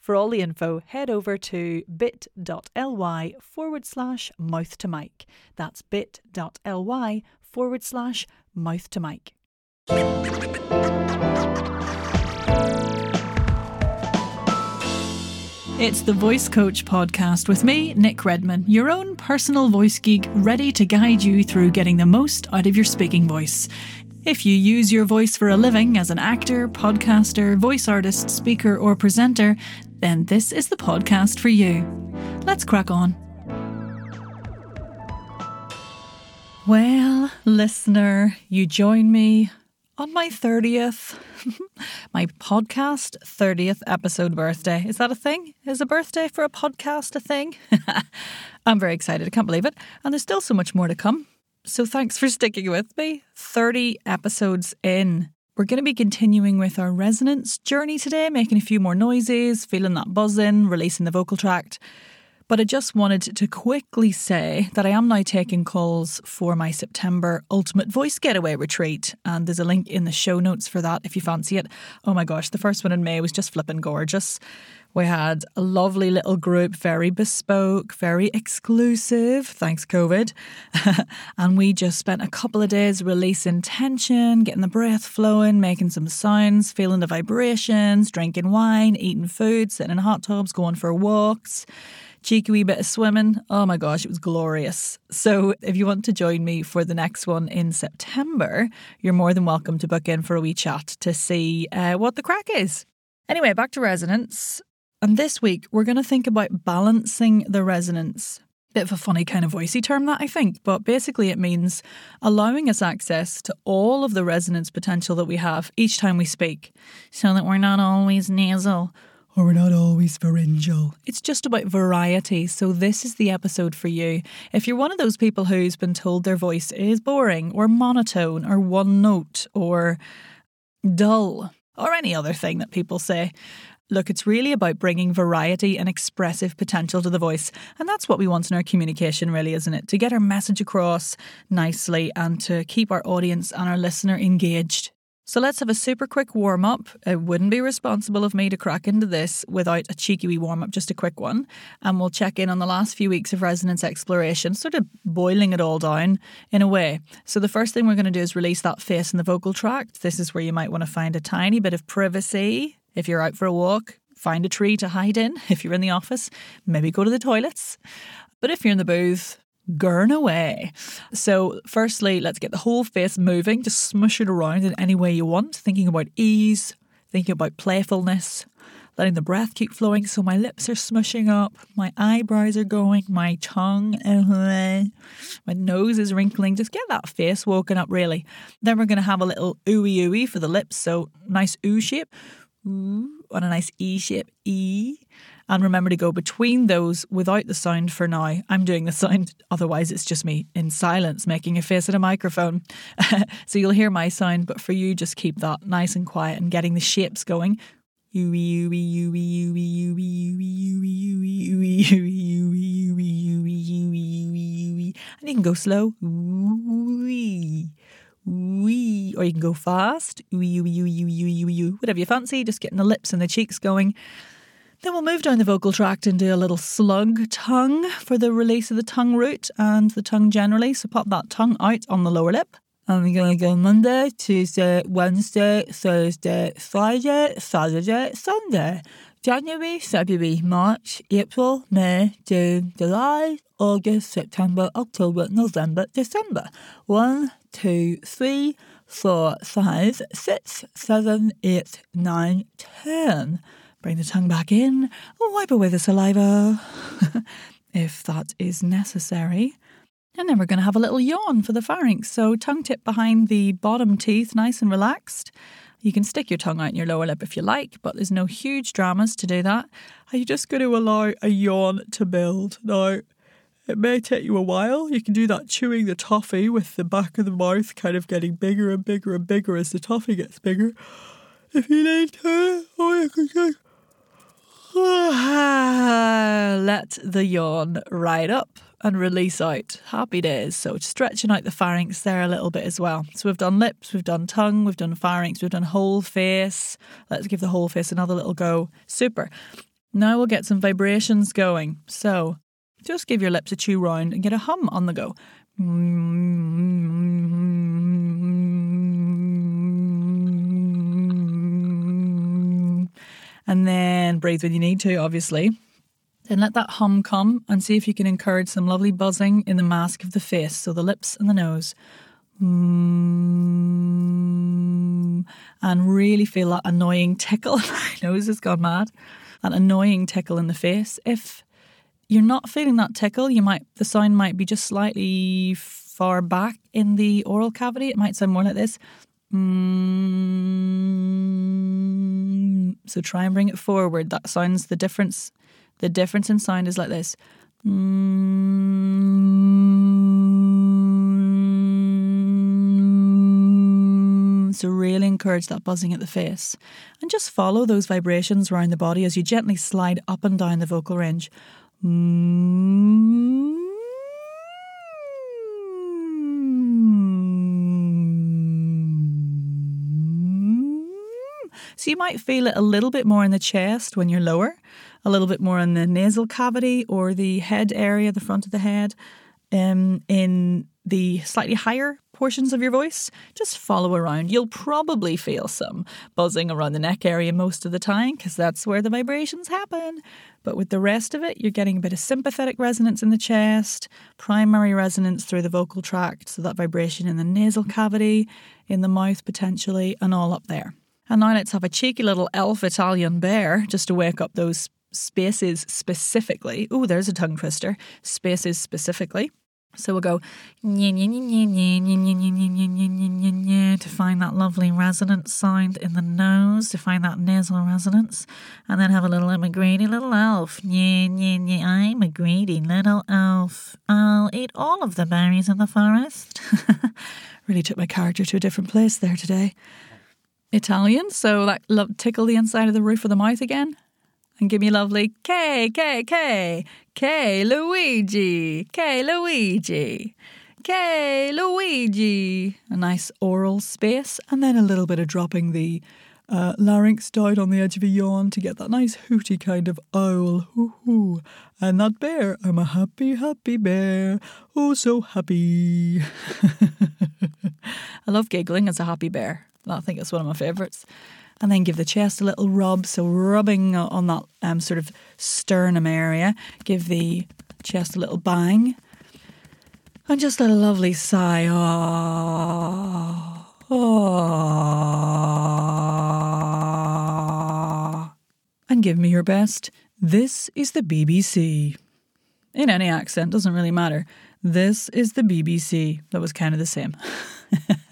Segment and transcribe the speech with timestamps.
[0.00, 5.26] For all the info, head over to bit.ly forward slash mouth to mic.
[5.56, 9.32] That's bit.ly forward slash mouth to mic.
[15.80, 20.72] It's the Voice Coach podcast with me, Nic Redman, your own personal voice geek, ready
[20.72, 23.68] to guide you through getting the most out of your speaking voice.
[24.24, 28.76] If you use your voice for a living as an actor, podcaster, voice artist, speaker,
[28.76, 29.56] or presenter,
[30.00, 31.86] then this is the podcast for you.
[32.44, 33.16] Let's crack on.
[36.66, 39.50] Well, listener, you join me
[39.96, 41.18] on my 30th,
[42.14, 44.84] my podcast 30th episode birthday.
[44.86, 45.54] Is that a thing?
[45.66, 47.56] Is a birthday for a podcast a thing?
[48.66, 49.26] I'm very excited.
[49.26, 49.74] I can't believe it.
[50.04, 51.26] And there's still so much more to come.
[51.64, 53.24] So thanks for sticking with me.
[53.34, 55.30] 30 episodes in.
[55.58, 59.64] We're going to be continuing with our resonance journey today, making a few more noises,
[59.64, 61.80] feeling that buzzing, releasing the vocal tract.
[62.48, 66.70] But I just wanted to quickly say that I am now taking calls for my
[66.70, 69.14] September Ultimate Voice Getaway Retreat.
[69.26, 71.66] And there's a link in the show notes for that if you fancy it.
[72.06, 74.40] Oh my gosh, the first one in May was just flipping gorgeous.
[74.94, 80.32] We had a lovely little group, very bespoke, very exclusive, thanks COVID.
[81.36, 85.90] and we just spent a couple of days releasing tension, getting the breath flowing, making
[85.90, 90.94] some sounds, feeling the vibrations, drinking wine, eating food, sitting in hot tubs, going for
[90.94, 91.66] walks
[92.22, 93.36] cheeky wee bit of swimming.
[93.50, 94.98] Oh my gosh, it was glorious.
[95.10, 98.68] So, if you want to join me for the next one in September,
[99.00, 102.16] you're more than welcome to book in for a wee chat to see uh, what
[102.16, 102.86] the crack is.
[103.28, 104.62] Anyway, back to resonance.
[105.00, 108.40] And this week, we're going to think about balancing the resonance.
[108.74, 111.82] Bit of a funny kind of voicey term, that I think, but basically it means
[112.20, 116.24] allowing us access to all of the resonance potential that we have each time we
[116.24, 116.72] speak,
[117.10, 118.92] so that we're not always nasal
[119.38, 120.94] or we're not always pharyngeal.
[121.06, 122.46] It's just about variety.
[122.46, 124.22] So, this is the episode for you.
[124.52, 128.44] If you're one of those people who's been told their voice is boring, or monotone,
[128.44, 129.98] or one note, or
[130.94, 133.32] dull, or any other thing that people say,
[133.90, 137.50] Look, it's really about bringing variety and expressive potential to the voice.
[137.78, 139.88] And that's what we want in our communication, really, isn't it?
[139.88, 141.16] To get our message across
[141.48, 144.90] nicely and to keep our audience and our listener engaged.
[145.28, 146.88] So let's have a super quick warm up.
[147.06, 150.62] It wouldn't be responsible of me to crack into this without a cheeky wee warm
[150.62, 151.46] up, just a quick one.
[151.82, 155.52] And we'll check in on the last few weeks of resonance exploration, sort of boiling
[155.52, 156.18] it all down
[156.50, 157.00] in a way.
[157.26, 159.52] So the first thing we're going to do is release that face in the vocal
[159.52, 160.00] tract.
[160.00, 162.78] This is where you might want to find a tiny bit of privacy.
[162.94, 165.34] If you're out for a walk, find a tree to hide in.
[165.50, 166.30] If you're in the office,
[166.66, 167.76] maybe go to the toilets.
[168.40, 169.36] But if you're in the booth,
[169.76, 170.72] gurn away.
[171.12, 175.12] So, firstly, let's get the whole face moving, just smush it around in any way
[175.12, 176.74] you want, thinking about ease,
[177.10, 178.46] thinking about playfulness,
[178.96, 180.06] letting the breath keep flowing.
[180.06, 183.96] So, my lips are smushing up, my eyebrows are going, my tongue,
[185.46, 186.56] my nose is wrinkling.
[186.56, 188.24] Just get that face woken up, really.
[188.62, 190.76] Then, we're going to have a little ooey ooey for the lips.
[190.76, 192.14] So, nice ooh shape,
[192.66, 194.96] ooh, on a nice E shape, E.
[195.48, 198.42] And remember to go between those without the sound for now.
[198.48, 201.98] I'm doing the sound, otherwise, it's just me in silence making a face at a
[201.98, 202.62] microphone.
[203.46, 206.50] so you'll hear my sound, but for you, just keep that nice and quiet and
[206.50, 207.58] getting the shapes going.
[215.20, 215.94] And you can go slow.
[219.16, 220.22] Or you can go fast.
[220.30, 223.94] Whatever you fancy, just getting the lips and the cheeks going.
[224.82, 228.32] Then we'll move down the vocal tract and do a little slug tongue for the
[228.32, 230.72] release of the tongue root and the tongue generally.
[230.72, 232.56] So pop that tongue out on the lower lip.
[232.86, 238.82] And we're going to go Monday, Tuesday, Wednesday, Thursday, Friday, Saturday, Sunday.
[239.20, 246.48] January, February, March, April, May, June, July, August, September, October, November, December.
[246.86, 248.56] One, two, three,
[248.86, 253.40] four, five, six, seven, eight, nine, ten.
[253.80, 254.90] Bring the tongue back in,
[255.20, 256.60] wipe away the saliva
[257.72, 259.56] if that is necessary.
[260.16, 262.10] And then we're going to have a little yawn for the pharynx.
[262.10, 265.30] So, tongue tip behind the bottom teeth, nice and relaxed.
[265.80, 268.10] You can stick your tongue out in your lower lip if you like, but there's
[268.10, 269.66] no huge dramas to do that.
[270.12, 272.58] Are you just going to allow a yawn to build?
[272.64, 272.98] Now,
[273.68, 274.90] it may take you a while.
[274.90, 278.08] You can do that chewing the toffee with the back of the mouth kind of
[278.08, 280.72] getting bigger and bigger and bigger as the toffee gets bigger.
[281.52, 283.58] If you need to, or you can just
[286.64, 289.80] let the yawn ride up and release out.
[289.86, 290.56] Happy days.
[290.56, 293.04] So stretching out the pharynx there a little bit as well.
[293.14, 296.78] So we've done lips, we've done tongue, we've done pharynx, we've done whole face.
[297.10, 298.70] Let's give the whole face another little go.
[298.86, 299.30] Super.
[299.92, 301.78] Now we'll get some vibrations going.
[301.86, 302.36] So
[302.84, 305.14] just give your lips a chew round and get a hum on the go.
[313.48, 315.58] And then breathe when you need to, obviously.
[316.24, 319.56] Then let that hum come and see if you can encourage some lovely buzzing in
[319.56, 321.74] the mask of the face, so the lips and the nose.
[322.42, 323.24] Mm,
[325.62, 327.56] and really feel that annoying tickle.
[327.70, 328.90] My nose has gone mad.
[329.42, 331.00] That annoying tickle in the face.
[331.06, 331.42] If
[332.06, 336.56] you're not feeling that tickle, you might the sound might be just slightly far back
[336.74, 337.88] in the oral cavity.
[337.88, 338.78] It might sound more like this.
[339.34, 340.76] Mm,
[342.86, 344.10] so try and bring it forward.
[344.10, 345.32] That sounds the difference
[345.78, 347.16] the difference in sound is like this.
[354.58, 356.56] So, really encourage that buzzing at the face
[357.00, 360.58] and just follow those vibrations around the body as you gently slide up and down
[360.58, 361.30] the vocal range.
[371.78, 374.56] So you might feel it a little bit more in the chest when you're lower,
[375.04, 378.50] a little bit more in the nasal cavity or the head area, the front of
[378.50, 378.96] the head.
[379.52, 384.28] Um, in the slightly higher portions of your voice, just follow around.
[384.28, 385.86] You'll probably feel some
[386.16, 390.00] buzzing around the neck area most of the time because that's where the vibrations happen.
[390.42, 393.16] But with the rest of it, you're getting a bit of sympathetic resonance in the
[393.16, 398.28] chest, primary resonance through the vocal tract, so that vibration in the nasal cavity,
[398.66, 400.74] in the mouth potentially, and all up there.
[401.08, 404.68] And now let's have a cheeky little elf Italian bear just to wake up those
[404.92, 406.68] spaces specifically.
[406.70, 407.76] Oh, there's a tongue twister.
[408.02, 409.30] Spaces specifically.
[409.76, 410.20] So we'll go
[410.62, 410.68] to
[413.88, 418.26] find that lovely resonance sound in the nose, to find that nasal resonance,
[418.66, 420.60] and then have a little I'm a greedy little elf.
[420.64, 423.76] I'm a greedy little elf.
[423.88, 426.40] I'll eat all of the berries in the forest.
[427.46, 429.54] really took my character to a different place there today.
[430.52, 433.76] Italian, so like love, tickle the inside of the roof of the mouth again
[434.40, 436.64] and give me lovely K, K, K,
[436.94, 440.14] K, Luigi, K, Luigi,
[440.62, 442.58] K, Luigi.
[442.70, 445.82] A nice oral space, and then a little bit of dropping the
[446.28, 449.66] uh, larynx down on the edge of a yawn to get that nice hooty kind
[449.66, 450.40] of owl.
[450.54, 451.20] Hoo hoo.
[451.60, 454.20] And that bear, I'm a happy, happy bear.
[454.54, 456.02] Oh, so happy.
[458.06, 459.46] I love giggling as a happy bear.
[459.70, 460.84] I think it's one of my favourites.
[461.40, 462.84] And then give the chest a little rub.
[462.86, 466.34] So rubbing on that um, sort of sternum area.
[466.64, 467.26] Give the
[467.62, 468.74] chest a little bang.
[470.08, 471.46] And just a lovely sigh.
[471.48, 474.08] Oh, oh.
[478.70, 479.70] And give me your best.
[480.00, 481.76] This is the BBC.
[482.54, 484.06] In any accent, doesn't really matter.
[484.42, 486.00] This is the BBC.
[486.10, 486.96] That was kind of the same.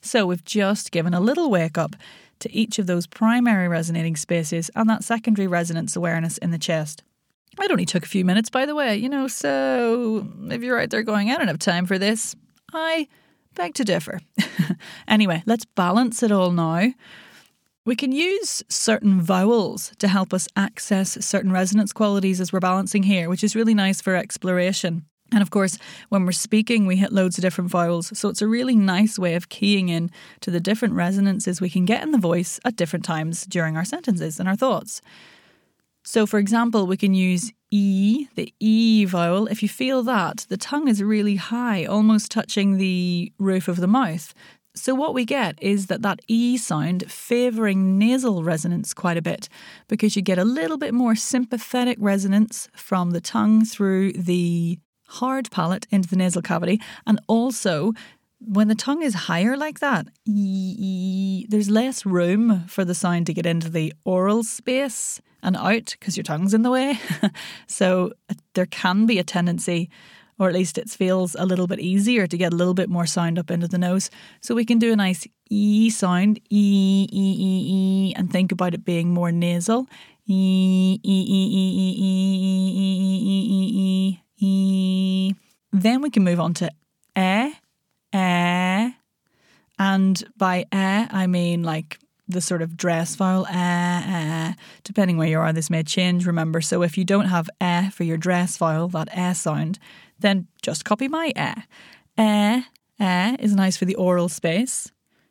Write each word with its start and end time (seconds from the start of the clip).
So 0.00 0.26
we've 0.26 0.44
just 0.44 0.90
given 0.90 1.14
a 1.14 1.20
little 1.20 1.50
wake 1.50 1.78
up 1.78 1.96
to 2.40 2.52
each 2.52 2.78
of 2.78 2.86
those 2.86 3.06
primary 3.06 3.68
resonating 3.68 4.16
spaces 4.16 4.70
and 4.74 4.88
that 4.88 5.04
secondary 5.04 5.46
resonance 5.46 5.96
awareness 5.96 6.38
in 6.38 6.50
the 6.50 6.58
chest. 6.58 7.02
It 7.60 7.70
only 7.70 7.84
took 7.84 8.04
a 8.04 8.08
few 8.08 8.24
minutes, 8.24 8.48
by 8.48 8.64
the 8.64 8.74
way, 8.74 8.96
you 8.96 9.08
know, 9.08 9.26
so 9.28 10.26
if 10.50 10.62
you're 10.62 10.80
out 10.80 10.90
there 10.90 11.02
going, 11.02 11.30
I 11.30 11.36
don't 11.36 11.48
have 11.48 11.58
time 11.58 11.84
for 11.84 11.98
this, 11.98 12.34
I 12.72 13.08
beg 13.54 13.74
to 13.74 13.84
differ. 13.84 14.20
anyway, 15.08 15.42
let's 15.46 15.64
balance 15.64 16.22
it 16.22 16.32
all 16.32 16.52
now. 16.52 16.92
We 17.84 17.96
can 17.96 18.12
use 18.12 18.62
certain 18.68 19.20
vowels 19.20 19.92
to 19.98 20.06
help 20.06 20.32
us 20.32 20.46
access 20.54 21.24
certain 21.24 21.50
resonance 21.50 21.92
qualities 21.92 22.40
as 22.40 22.52
we're 22.52 22.60
balancing 22.60 23.02
here, 23.02 23.28
which 23.28 23.42
is 23.42 23.56
really 23.56 23.74
nice 23.74 24.00
for 24.00 24.14
exploration. 24.14 25.06
And 25.32 25.42
of 25.42 25.50
course, 25.50 25.78
when 26.08 26.24
we're 26.24 26.32
speaking, 26.32 26.86
we 26.86 26.96
hit 26.96 27.12
loads 27.12 27.38
of 27.38 27.42
different 27.42 27.70
vowels. 27.70 28.16
So 28.18 28.28
it's 28.28 28.42
a 28.42 28.48
really 28.48 28.74
nice 28.74 29.18
way 29.18 29.34
of 29.34 29.48
keying 29.48 29.88
in 29.88 30.10
to 30.40 30.50
the 30.50 30.60
different 30.60 30.94
resonances 30.94 31.60
we 31.60 31.70
can 31.70 31.84
get 31.84 32.02
in 32.02 32.10
the 32.10 32.18
voice 32.18 32.58
at 32.64 32.76
different 32.76 33.04
times 33.04 33.44
during 33.46 33.76
our 33.76 33.84
sentences 33.84 34.40
and 34.40 34.48
our 34.48 34.56
thoughts. 34.56 35.00
So, 36.02 36.26
for 36.26 36.38
example, 36.38 36.86
we 36.86 36.96
can 36.96 37.14
use 37.14 37.52
E, 37.70 38.26
the 38.34 38.52
E 38.58 39.04
vowel. 39.04 39.46
If 39.46 39.62
you 39.62 39.68
feel 39.68 40.02
that, 40.04 40.46
the 40.48 40.56
tongue 40.56 40.88
is 40.88 41.02
really 41.02 41.36
high, 41.36 41.84
almost 41.84 42.30
touching 42.30 42.78
the 42.78 43.32
roof 43.38 43.68
of 43.68 43.76
the 43.76 43.86
mouth. 43.86 44.34
So, 44.74 44.94
what 44.94 45.14
we 45.14 45.24
get 45.24 45.60
is 45.62 45.88
that 45.88 46.02
that 46.02 46.20
E 46.26 46.56
sound 46.56 47.10
favouring 47.10 47.98
nasal 47.98 48.42
resonance 48.42 48.94
quite 48.94 49.16
a 49.16 49.22
bit 49.22 49.48
because 49.88 50.16
you 50.16 50.22
get 50.22 50.38
a 50.38 50.44
little 50.44 50.78
bit 50.78 50.94
more 50.94 51.14
sympathetic 51.14 51.98
resonance 52.00 52.68
from 52.74 53.10
the 53.10 53.20
tongue 53.20 53.64
through 53.64 54.12
the 54.12 54.78
hard 55.10 55.50
palate 55.50 55.86
into 55.90 56.08
the 56.08 56.16
nasal 56.16 56.42
cavity. 56.42 56.80
And 57.06 57.20
also, 57.26 57.92
when 58.40 58.68
the 58.68 58.74
tongue 58.74 59.02
is 59.02 59.14
higher 59.14 59.56
like 59.56 59.80
that, 59.80 60.06
there's 60.24 61.70
less 61.70 62.06
room 62.06 62.64
for 62.66 62.84
the 62.84 62.94
sound 62.94 63.26
to 63.26 63.34
get 63.34 63.46
into 63.46 63.68
the 63.68 63.92
oral 64.04 64.42
space 64.42 65.20
and 65.42 65.56
out 65.56 65.96
because 65.98 66.16
your 66.16 66.24
tongue's 66.24 66.54
in 66.54 66.62
the 66.62 66.70
way. 66.70 66.98
so 67.66 68.12
uh, 68.28 68.34
there 68.54 68.66
can 68.66 69.06
be 69.06 69.18
a 69.18 69.24
tendency, 69.24 69.90
or 70.38 70.48
at 70.48 70.54
least 70.54 70.78
it 70.78 70.88
feels 70.88 71.34
a 71.38 71.46
little 71.46 71.66
bit 71.66 71.80
easier 71.80 72.26
to 72.26 72.36
get 72.38 72.52
a 72.52 72.56
little 72.56 72.74
bit 72.74 72.88
more 72.88 73.06
sound 73.06 73.38
up 73.38 73.50
into 73.50 73.68
the 73.68 73.78
nose. 73.78 74.10
So 74.40 74.54
we 74.54 74.64
can 74.64 74.78
do 74.78 74.92
a 74.92 74.96
nice 74.96 75.26
E 75.50 75.90
sound, 75.90 76.38
E, 76.50 77.08
E, 77.10 77.36
E, 77.38 78.10
E, 78.10 78.14
and 78.16 78.30
think 78.30 78.52
about 78.52 78.74
it 78.74 78.84
being 78.84 79.12
more 79.12 79.32
nasal. 79.32 79.86
E, 80.26 81.00
E, 81.02 81.20
E, 81.20 81.48
E, 81.52 81.70
E, 81.72 81.96
E, 81.96 82.20
E, 82.78 83.20
E, 83.26 83.48
E, 83.50 84.08
E, 84.08 84.22
E. 84.40 85.34
Then 85.72 86.02
we 86.02 86.10
can 86.10 86.24
move 86.24 86.40
on 86.40 86.54
to 86.54 86.70
E, 87.16 87.52
E, 88.14 88.94
and 89.78 90.24
by 90.36 90.64
air, 90.72 91.08
I 91.10 91.26
mean 91.26 91.62
like 91.62 91.98
the 92.26 92.40
sort 92.40 92.62
of 92.62 92.76
dress 92.76 93.16
vowel, 93.16 93.46
eh, 93.46 93.52
eh. 93.52 94.52
Depending 94.84 95.16
where 95.16 95.28
you 95.28 95.38
are, 95.38 95.52
this 95.52 95.70
may 95.70 95.82
change, 95.82 96.26
remember. 96.26 96.60
So 96.60 96.82
if 96.82 96.96
you 96.96 97.04
don't 97.04 97.26
have 97.26 97.48
eh 97.60 97.90
for 97.90 98.04
your 98.04 98.16
dress 98.16 98.56
vowel, 98.56 98.88
that 98.88 99.08
eh 99.12 99.32
sound, 99.32 99.78
then 100.18 100.46
just 100.62 100.84
copy 100.84 101.08
my 101.08 101.32
eh. 101.36 101.54
Eh, 102.16 102.62
eh 102.98 103.36
is 103.40 103.54
nice 103.54 103.76
for 103.76 103.84
the 103.84 103.96
oral 103.96 104.28
space. 104.28 104.90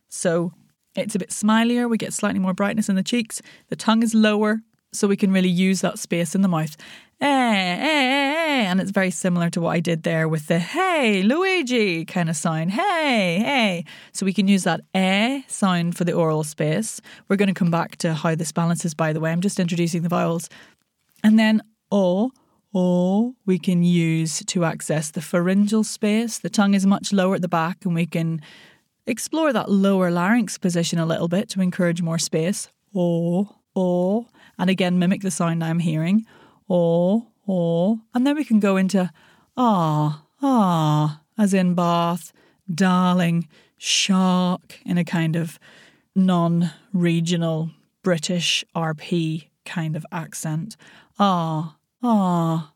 So 0.09 0.51
it's 0.95 1.15
a 1.15 1.19
bit 1.19 1.29
smilier, 1.29 1.89
we 1.89 1.97
get 1.97 2.13
slightly 2.13 2.39
more 2.39 2.53
brightness 2.53 2.89
in 2.89 2.95
the 2.95 3.03
cheeks, 3.03 3.41
the 3.69 3.75
tongue 3.75 4.03
is 4.03 4.13
lower, 4.13 4.61
so 4.91 5.07
we 5.07 5.15
can 5.15 5.31
really 5.31 5.49
use 5.49 5.81
that 5.81 5.99
space 5.99 6.35
in 6.35 6.41
the 6.41 6.47
mouth. 6.47 6.75
Eh, 7.21 7.27
eh, 7.27 7.77
eh, 7.81 8.28
and 8.65 8.81
it's 8.81 8.91
very 8.91 9.11
similar 9.11 9.49
to 9.49 9.61
what 9.61 9.71
I 9.71 9.79
did 9.79 10.03
there 10.03 10.27
with 10.27 10.47
the 10.47 10.59
hey, 10.59 11.23
Luigi 11.23 12.05
kind 12.05 12.29
of 12.29 12.35
sound. 12.35 12.71
Hey, 12.71 13.39
hey. 13.39 13.85
So 14.11 14.25
we 14.25 14.33
can 14.33 14.47
use 14.47 14.63
that 14.63 14.81
eh 14.93 15.41
sound 15.47 15.97
for 15.97 16.03
the 16.03 16.13
oral 16.13 16.43
space. 16.43 17.01
We're 17.27 17.35
going 17.35 17.47
to 17.47 17.53
come 17.53 17.71
back 17.71 17.97
to 17.97 18.13
how 18.13 18.35
this 18.35 18.51
balances, 18.51 18.93
by 18.93 19.13
the 19.13 19.19
way. 19.19 19.31
I'm 19.31 19.41
just 19.41 19.59
introducing 19.59 20.03
the 20.03 20.09
vowels. 20.09 20.49
And 21.23 21.37
then 21.37 21.61
o, 21.91 22.31
o, 22.73 23.35
we 23.45 23.59
can 23.59 23.83
use 23.83 24.43
to 24.45 24.65
access 24.65 25.11
the 25.11 25.21
pharyngeal 25.21 25.83
space. 25.83 26.39
The 26.39 26.49
tongue 26.49 26.73
is 26.73 26.85
much 26.85 27.11
lower 27.11 27.35
at 27.35 27.41
the 27.41 27.47
back, 27.47 27.85
and 27.85 27.95
we 27.95 28.05
can 28.05 28.41
explore 29.07 29.51
that 29.53 29.69
lower 29.71 30.11
larynx 30.11 30.57
position 30.57 30.99
a 30.99 31.05
little 31.05 31.27
bit 31.27 31.49
to 31.49 31.61
encourage 31.61 32.01
more 32.01 32.19
space. 32.19 32.69
O, 32.95 33.55
o 33.75 34.27
and 34.57 34.69
again 34.69 34.99
mimic 34.99 35.21
the 35.21 35.31
sound 35.31 35.63
I'm 35.63 35.79
hearing. 35.79 36.25
Or, 36.67 37.25
or, 37.45 37.99
and 38.13 38.25
then 38.25 38.35
we 38.35 38.43
can 38.43 38.59
go 38.59 38.77
into 38.77 39.11
ah, 39.57 40.23
ah, 40.41 41.21
as 41.37 41.53
in 41.53 41.73
bath, 41.73 42.31
darling, 42.73 43.47
shark, 43.77 44.79
in 44.85 44.97
a 44.97 45.03
kind 45.03 45.35
of 45.35 45.59
non 46.15 46.71
regional 46.93 47.71
British 48.03 48.63
RP 48.75 49.47
kind 49.65 49.95
of 49.95 50.05
accent. 50.11 50.75
Ah, 51.17 51.77
ah, 52.03 52.71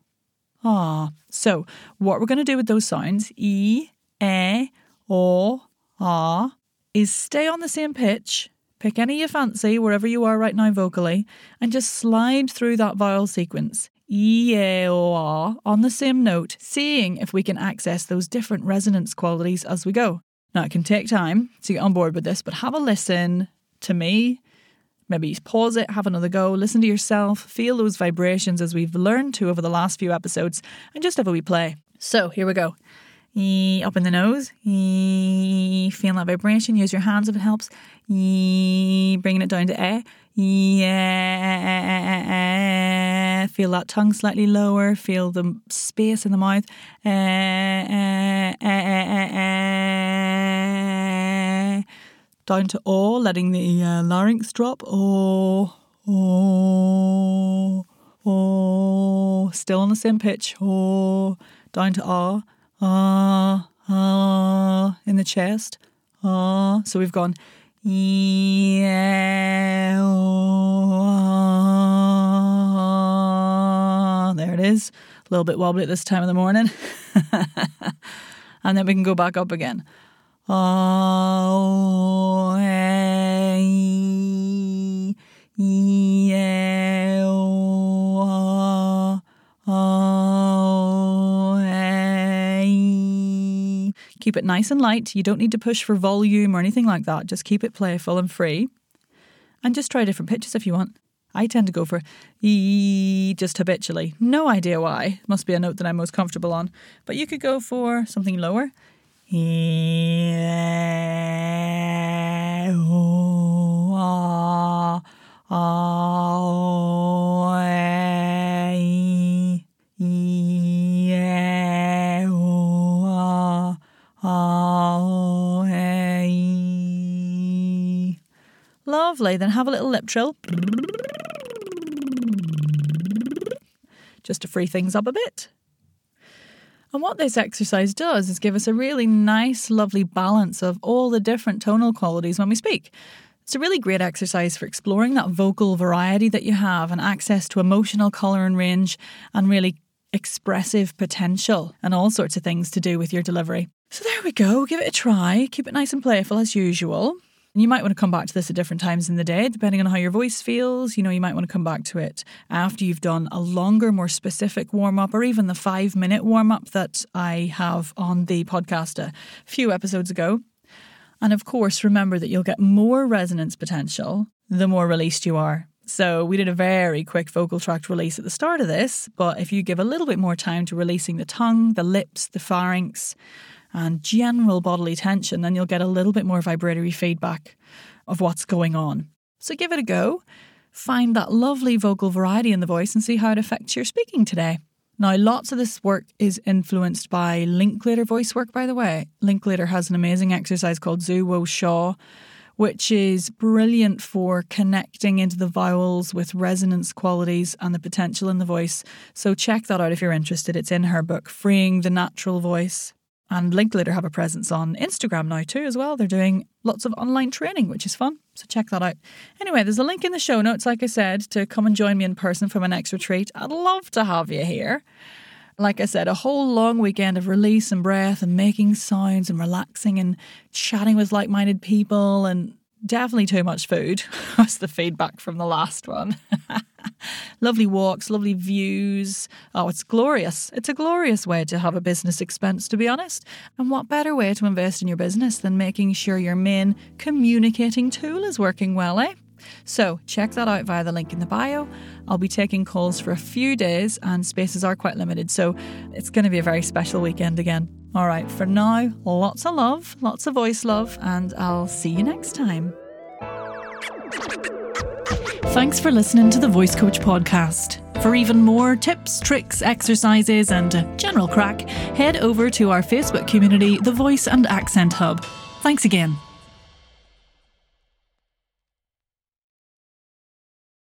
ah. 0.63 1.11
So, 1.29 1.65
what 1.97 2.19
we're 2.19 2.25
going 2.25 2.37
to 2.37 2.43
do 2.43 2.57
with 2.57 2.67
those 2.67 2.85
sounds, 2.85 3.31
E, 3.35 3.89
E, 4.21 4.69
O, 5.09 5.61
Ah, 5.99 6.55
is 6.93 7.13
stay 7.13 7.47
on 7.47 7.59
the 7.59 7.69
same 7.69 7.93
pitch 7.93 8.49
Pick 8.83 8.99
any 8.99 9.21
you 9.21 9.29
fancy, 9.29 9.79
wherever 9.79 10.05
you 10.05 10.25
are 10.25 10.37
right 10.37 10.53
now 10.53 10.69
vocally, 10.69 11.25
and 11.61 11.71
just 11.71 11.93
slide 11.93 12.51
through 12.51 12.75
that 12.75 12.97
vowel 12.97 13.27
sequence. 13.27 13.89
E, 14.15 14.55
A, 14.55 14.87
O, 14.89 15.13
R 15.13 15.55
on 15.65 15.81
the 15.81 15.89
same 15.89 16.23
note, 16.23 16.55
seeing 16.59 17.17
if 17.17 17.33
we 17.33 17.41
can 17.41 17.57
access 17.57 18.05
those 18.05 18.27
different 18.27 18.63
resonance 18.63 19.15
qualities 19.15 19.63
as 19.63 19.87
we 19.87 19.91
go. 19.91 20.21
Now, 20.53 20.65
it 20.65 20.69
can 20.71 20.83
take 20.83 21.07
time 21.07 21.49
to 21.63 21.73
get 21.73 21.79
on 21.79 21.93
board 21.93 22.13
with 22.13 22.23
this, 22.23 22.43
but 22.43 22.53
have 22.53 22.75
a 22.75 22.77
listen 22.77 23.47
to 23.79 23.95
me. 23.95 24.39
Maybe 25.09 25.35
pause 25.43 25.77
it, 25.77 25.89
have 25.89 26.05
another 26.05 26.29
go, 26.29 26.51
listen 26.51 26.79
to 26.81 26.87
yourself, 26.87 27.39
feel 27.39 27.77
those 27.77 27.97
vibrations 27.97 28.61
as 28.61 28.75
we've 28.75 28.93
learned 28.93 29.33
to 29.35 29.49
over 29.49 29.63
the 29.63 29.69
last 29.69 29.97
few 29.97 30.13
episodes, 30.13 30.61
and 30.93 31.01
just 31.01 31.17
have 31.17 31.27
a 31.27 31.31
wee 31.31 31.41
play. 31.41 31.75
So, 31.97 32.29
here 32.29 32.45
we 32.45 32.53
go. 32.53 32.75
E, 33.35 33.81
up 33.83 33.97
in 33.97 34.03
the 34.03 34.11
nose. 34.11 34.51
E, 34.63 35.89
feel 35.89 36.13
that 36.13 36.27
vibration. 36.27 36.75
Use 36.75 36.93
your 36.93 37.01
hands 37.01 37.27
if 37.29 37.35
it 37.35 37.39
helps. 37.39 37.67
E, 38.07 39.17
bringing 39.19 39.41
it 39.41 39.49
down 39.49 39.65
to 39.65 39.81
A. 39.81 40.03
Yeah. 40.35 42.32
Feel 43.53 43.69
that 43.71 43.87
tongue 43.87 44.13
slightly 44.13 44.47
lower. 44.47 44.95
Feel 44.95 45.31
the 45.31 45.55
space 45.69 46.25
in 46.25 46.31
the 46.31 46.37
mouth. 46.39 46.65
Down 52.45 52.67
to 52.67 52.81
O, 52.85 53.13
letting 53.13 53.51
the 53.51 53.83
uh, 53.83 54.01
larynx 54.03 54.51
drop. 54.51 54.81
O, 54.87 55.75
O, 56.07 57.85
O. 58.25 59.51
Still 59.53 59.79
on 59.81 59.89
the 59.89 59.95
same 59.95 60.17
pitch. 60.17 60.55
O, 60.59 61.37
down 61.71 61.93
to 61.93 62.03
R 62.03 62.43
ah, 62.81 63.69
ah, 63.87 64.99
in 65.05 65.15
the 65.15 65.23
chest. 65.23 65.77
Ah. 66.23 66.81
So 66.85 66.99
we've 66.99 67.11
gone, 67.11 67.35
yeah, 67.83 68.89
oh, 70.01 70.73
it 72.19 72.22
is. 74.63 74.91
A 75.25 75.27
little 75.29 75.43
bit 75.43 75.59
wobbly 75.59 75.83
at 75.83 75.89
this 75.89 76.03
time 76.03 76.23
of 76.23 76.27
the 76.27 76.33
morning. 76.33 76.71
and 78.63 78.77
then 78.77 78.85
we 78.85 78.93
can 78.93 79.03
go 79.03 79.15
back 79.15 79.37
up 79.37 79.51
again. 79.51 79.83
Oh, 80.49 82.55
hey, 82.57 83.63
oh, 87.19 89.21
oh. 89.67 90.23
Keep 94.23 94.37
it 94.37 94.45
nice 94.45 94.71
and 94.71 94.79
light. 94.79 95.13
You 95.15 95.21
don't 95.21 95.37
need 95.37 95.51
to 95.51 95.57
push 95.57 95.83
for 95.83 95.95
volume 95.95 96.55
or 96.55 96.59
anything 96.59 96.85
like 96.85 97.03
that. 97.03 97.25
Just 97.25 97.43
keep 97.43 97.61
it 97.61 97.73
playful 97.73 98.17
and 98.17 98.31
free. 98.31 98.69
And 99.61 99.75
just 99.75 99.91
try 99.91 100.05
different 100.05 100.29
pitches 100.29 100.55
if 100.55 100.65
you 100.65 100.71
want. 100.71 100.95
I 101.33 101.47
tend 101.47 101.67
to 101.67 101.73
go 101.73 101.85
for 101.85 102.01
E 102.41 103.33
just 103.37 103.57
habitually. 103.57 104.13
No 104.19 104.47
idea 104.47 104.79
why. 104.79 105.19
Must 105.27 105.45
be 105.45 105.53
a 105.53 105.59
note 105.59 105.77
that 105.77 105.87
I'm 105.87 105.95
most 105.95 106.13
comfortable 106.13 106.53
on. 106.53 106.69
But 107.05 107.15
you 107.15 107.25
could 107.25 107.41
go 107.41 107.59
for 107.59 108.05
something 108.05 108.37
lower. 108.37 108.71
Lovely. 128.85 129.37
Then 129.37 129.49
have 129.49 129.67
a 129.67 129.71
little 129.71 129.89
lip 129.89 130.05
trill. 130.05 130.35
Just 134.23 134.41
to 134.43 134.47
free 134.47 134.67
things 134.67 134.95
up 134.95 135.07
a 135.07 135.11
bit. 135.11 135.49
And 136.93 137.01
what 137.01 137.17
this 137.17 137.37
exercise 137.37 137.93
does 137.93 138.29
is 138.29 138.37
give 138.37 138.53
us 138.53 138.67
a 138.67 138.73
really 138.73 139.07
nice, 139.07 139.71
lovely 139.71 140.03
balance 140.03 140.61
of 140.61 140.77
all 140.83 141.09
the 141.09 141.19
different 141.19 141.61
tonal 141.61 141.91
qualities 141.91 142.37
when 142.37 142.49
we 142.49 142.55
speak. 142.55 142.91
It's 143.41 143.55
a 143.55 143.59
really 143.59 143.79
great 143.79 143.99
exercise 143.99 144.55
for 144.55 144.65
exploring 144.65 145.15
that 145.15 145.29
vocal 145.29 145.75
variety 145.75 146.29
that 146.29 146.43
you 146.43 146.53
have 146.53 146.91
and 146.91 147.01
access 147.01 147.49
to 147.49 147.59
emotional 147.59 148.11
colour 148.11 148.45
and 148.45 148.55
range 148.55 148.97
and 149.33 149.49
really 149.49 149.75
expressive 150.13 150.95
potential 150.97 151.73
and 151.81 151.93
all 151.93 152.11
sorts 152.11 152.37
of 152.37 152.43
things 152.43 152.69
to 152.71 152.79
do 152.79 152.99
with 152.99 153.11
your 153.11 153.23
delivery. 153.23 153.67
So 153.89 154.03
there 154.03 154.21
we 154.23 154.31
go. 154.31 154.65
Give 154.65 154.79
it 154.79 154.87
a 154.87 154.91
try. 154.91 155.47
Keep 155.51 155.67
it 155.67 155.73
nice 155.73 155.93
and 155.93 156.01
playful 156.01 156.37
as 156.37 156.55
usual. 156.55 157.17
And 157.53 157.61
you 157.61 157.67
might 157.67 157.83
want 157.83 157.91
to 157.91 157.99
come 157.99 158.09
back 158.09 158.25
to 158.25 158.33
this 158.33 158.49
at 158.49 158.55
different 158.55 158.81
times 158.81 159.09
in 159.09 159.15
the 159.15 159.23
day, 159.23 159.47
depending 159.47 159.79
on 159.79 159.85
how 159.85 159.97
your 159.97 160.09
voice 160.09 160.41
feels. 160.41 160.97
You 160.97 161.03
know, 161.03 161.11
you 161.11 161.21
might 161.21 161.35
want 161.35 161.47
to 161.47 161.51
come 161.51 161.63
back 161.63 161.83
to 161.85 161.99
it 161.99 162.23
after 162.49 162.83
you've 162.83 163.01
done 163.01 163.29
a 163.31 163.39
longer, 163.39 163.91
more 163.91 164.07
specific 164.07 164.73
warm 164.73 164.97
up, 164.97 165.13
or 165.13 165.23
even 165.23 165.45
the 165.45 165.53
five 165.53 165.95
minute 165.95 166.25
warm 166.25 166.51
up 166.51 166.71
that 166.71 167.05
I 167.13 167.51
have 167.53 167.93
on 167.95 168.25
the 168.25 168.43
podcast 168.45 168.97
a 168.97 169.13
few 169.45 169.71
episodes 169.71 170.09
ago. 170.09 170.41
And 171.21 171.31
of 171.31 171.45
course, 171.45 171.83
remember 171.83 172.17
that 172.17 172.29
you'll 172.29 172.41
get 172.41 172.59
more 172.59 173.05
resonance 173.05 173.55
potential 173.55 174.25
the 174.49 174.67
more 174.67 174.87
released 174.87 175.25
you 175.25 175.37
are. 175.37 175.67
So 175.85 176.25
we 176.25 176.37
did 176.37 176.47
a 176.47 176.53
very 176.53 177.03
quick 177.03 177.29
vocal 177.29 177.59
tract 177.59 177.89
release 177.89 178.17
at 178.17 178.23
the 178.23 178.31
start 178.31 178.61
of 178.61 178.67
this, 178.67 179.09
but 179.15 179.39
if 179.39 179.51
you 179.51 179.61
give 179.61 179.79
a 179.79 179.83
little 179.83 180.07
bit 180.07 180.17
more 180.17 180.35
time 180.35 180.65
to 180.67 180.75
releasing 180.75 181.17
the 181.17 181.25
tongue, 181.25 181.73
the 181.73 181.83
lips, 181.83 182.27
the 182.27 182.39
pharynx, 182.39 183.15
and 183.73 184.03
general 184.03 184.61
bodily 184.61 184.95
tension, 184.95 185.41
then 185.41 185.55
you'll 185.55 185.65
get 185.65 185.81
a 185.81 185.87
little 185.87 186.11
bit 186.11 186.25
more 186.25 186.41
vibratory 186.41 186.91
feedback 186.91 187.57
of 188.07 188.21
what's 188.21 188.45
going 188.45 188.75
on. 188.75 189.07
So 189.39 189.55
give 189.55 189.71
it 189.71 189.79
a 189.79 189.83
go. 189.83 190.23
Find 190.71 191.15
that 191.15 191.31
lovely 191.31 191.77
vocal 191.77 192.09
variety 192.09 192.51
in 192.51 192.59
the 192.59 192.65
voice 192.65 192.95
and 192.95 193.03
see 193.03 193.17
how 193.17 193.31
it 193.31 193.37
affects 193.37 193.75
your 193.75 193.85
speaking 193.85 194.25
today. 194.25 194.59
Now, 194.99 195.15
lots 195.17 195.51
of 195.51 195.57
this 195.57 195.83
work 195.83 196.05
is 196.19 196.39
influenced 196.45 197.09
by 197.09 197.45
Linklater 197.45 198.05
voice 198.05 198.35
work, 198.35 198.51
by 198.51 198.67
the 198.67 198.75
way. 198.75 199.07
Linklater 199.21 199.65
has 199.65 199.89
an 199.89 199.95
amazing 199.95 200.31
exercise 200.33 200.77
called 200.79 201.01
Zhu 201.01 201.23
Wo 201.23 201.45
Shaw, 201.45 201.95
which 202.55 202.91
is 202.91 203.31
brilliant 203.31 204.01
for 204.01 204.43
connecting 204.49 205.17
into 205.17 205.37
the 205.37 205.47
vowels 205.47 206.13
with 206.13 206.35
resonance 206.35 206.93
qualities 206.93 207.55
and 207.59 207.73
the 207.73 207.79
potential 207.79 208.29
in 208.29 208.37
the 208.37 208.45
voice. 208.45 208.83
So 209.15 209.33
check 209.33 209.65
that 209.67 209.81
out 209.81 209.91
if 209.91 210.01
you're 210.01 210.11
interested. 210.11 210.55
It's 210.55 210.71
in 210.71 210.83
her 210.83 211.01
book, 211.01 211.27
Freeing 211.27 211.81
the 211.81 211.89
Natural 211.89 212.39
Voice. 212.39 212.93
And 213.33 213.51
Linklater 213.51 213.93
have 213.93 214.05
a 214.05 214.11
presence 214.11 214.51
on 214.51 214.75
Instagram 214.75 215.25
now 215.25 215.41
too, 215.41 215.63
as 215.63 215.75
well. 215.75 215.97
They're 215.97 216.05
doing 216.05 216.47
lots 216.63 216.85
of 216.85 216.93
online 216.99 217.31
training, 217.31 217.67
which 217.67 217.83
is 217.83 217.95
fun. 217.95 218.19
So 218.35 218.45
check 218.47 218.69
that 218.69 218.83
out. 218.83 218.93
Anyway, 219.41 219.63
there's 219.63 219.79
a 219.79 219.83
link 219.83 220.05
in 220.05 220.11
the 220.11 220.19
show 220.19 220.39
notes, 220.41 220.67
like 220.67 220.83
I 220.83 220.85
said, 220.85 221.21
to 221.31 221.47
come 221.47 221.65
and 221.65 221.75
join 221.75 221.97
me 221.97 222.05
in 222.05 222.13
person 222.13 222.47
for 222.47 222.59
my 222.59 222.67
next 222.67 222.93
retreat. 222.93 223.31
I'd 223.33 223.49
love 223.49 223.89
to 223.91 224.03
have 224.03 224.29
you 224.29 224.45
here. 224.45 224.83
Like 225.57 225.81
I 225.81 225.85
said, 225.85 226.07
a 226.07 226.13
whole 226.13 226.53
long 226.53 226.77
weekend 226.77 227.17
of 227.17 227.27
release 227.27 227.71
and 227.71 227.81
breath 227.81 228.21
and 228.21 228.37
making 228.37 228.75
sounds 228.75 229.31
and 229.31 229.39
relaxing 229.39 229.97
and 229.97 230.15
chatting 230.51 230.95
with 230.95 231.11
like 231.11 231.27
minded 231.27 231.59
people 231.59 232.27
and 232.27 232.53
definitely 232.85 233.25
too 233.25 233.43
much 233.43 233.67
food 233.67 234.03
was 234.37 234.57
the 234.57 234.67
feedback 234.67 235.19
from 235.19 235.37
the 235.37 235.45
last 235.45 235.87
one. 235.87 236.17
lovely 237.41 237.65
walks, 237.65 238.09
lovely 238.09 238.33
views. 238.33 239.27
Oh, 239.55 239.69
it's 239.69 239.83
glorious. 239.83 240.51
It's 240.53 240.69
a 240.69 240.73
glorious 240.73 241.25
way 241.25 241.45
to 241.45 241.59
have 241.59 241.75
a 241.75 241.81
business 241.81 242.21
expense, 242.21 242.67
to 242.69 242.77
be 242.77 242.87
honest. 242.87 243.25
And 243.57 243.69
what 243.69 243.87
better 243.87 244.15
way 244.15 244.33
to 244.33 244.45
invest 244.45 244.81
in 244.81 244.87
your 244.87 244.97
business 244.97 245.37
than 245.39 245.57
making 245.57 245.93
sure 245.93 246.17
your 246.17 246.35
main 246.35 246.75
communicating 246.97 247.89
tool 247.89 248.23
is 248.23 248.39
working 248.39 248.75
well, 248.75 248.99
eh? 248.99 249.13
So 249.65 249.99
check 250.05 250.31
that 250.31 250.47
out 250.47 250.65
via 250.65 250.83
the 250.83 250.91
link 250.91 251.11
in 251.11 251.19
the 251.19 251.25
bio. 251.25 251.67
I'll 252.07 252.17
be 252.17 252.29
taking 252.29 252.65
calls 252.65 252.99
for 252.99 253.11
a 253.11 253.17
few 253.17 253.55
days 253.55 253.97
and 254.01 254.25
spaces 254.25 254.63
are 254.63 254.75
quite 254.75 254.95
limited, 254.95 255.29
so 255.29 255.55
it's 255.93 256.09
going 256.09 256.23
to 256.23 256.31
be 256.31 256.39
a 256.39 256.43
very 256.43 256.61
special 256.61 257.01
weekend 257.01 257.39
again. 257.39 257.82
All 257.95 258.07
right, 258.07 258.29
for 258.31 258.47
now, 258.47 258.91
lots 259.05 259.45
of 259.45 259.53
love, 259.53 259.95
lots 260.01 260.25
of 260.25 260.33
voice 260.33 260.65
love, 260.65 260.97
and 261.01 261.31
I'll 261.37 261.67
see 261.67 261.89
you 261.89 262.01
next 262.03 262.33
time. 262.33 262.73
Thanks 265.53 265.79
for 265.79 265.91
listening 265.91 266.31
to 266.31 266.39
the 266.39 266.47
Voice 266.47 266.75
Coach 266.75 266.99
podcast. 266.99 267.79
For 268.01 268.15
even 268.15 268.37
more 268.37 268.75
tips, 268.75 269.19
tricks, 269.19 269.61
exercises, 269.61 270.51
and 270.51 270.71
general 270.99 271.27
crack, 271.27 271.61
head 271.69 272.17
over 272.17 272.49
to 272.49 272.71
our 272.71 272.81
Facebook 272.81 273.27
community, 273.27 273.77
The 273.77 273.91
Voice 273.91 274.27
and 274.27 274.47
Accent 274.47 274.93
Hub. 274.93 275.23
Thanks 275.61 275.85
again. 275.85 276.15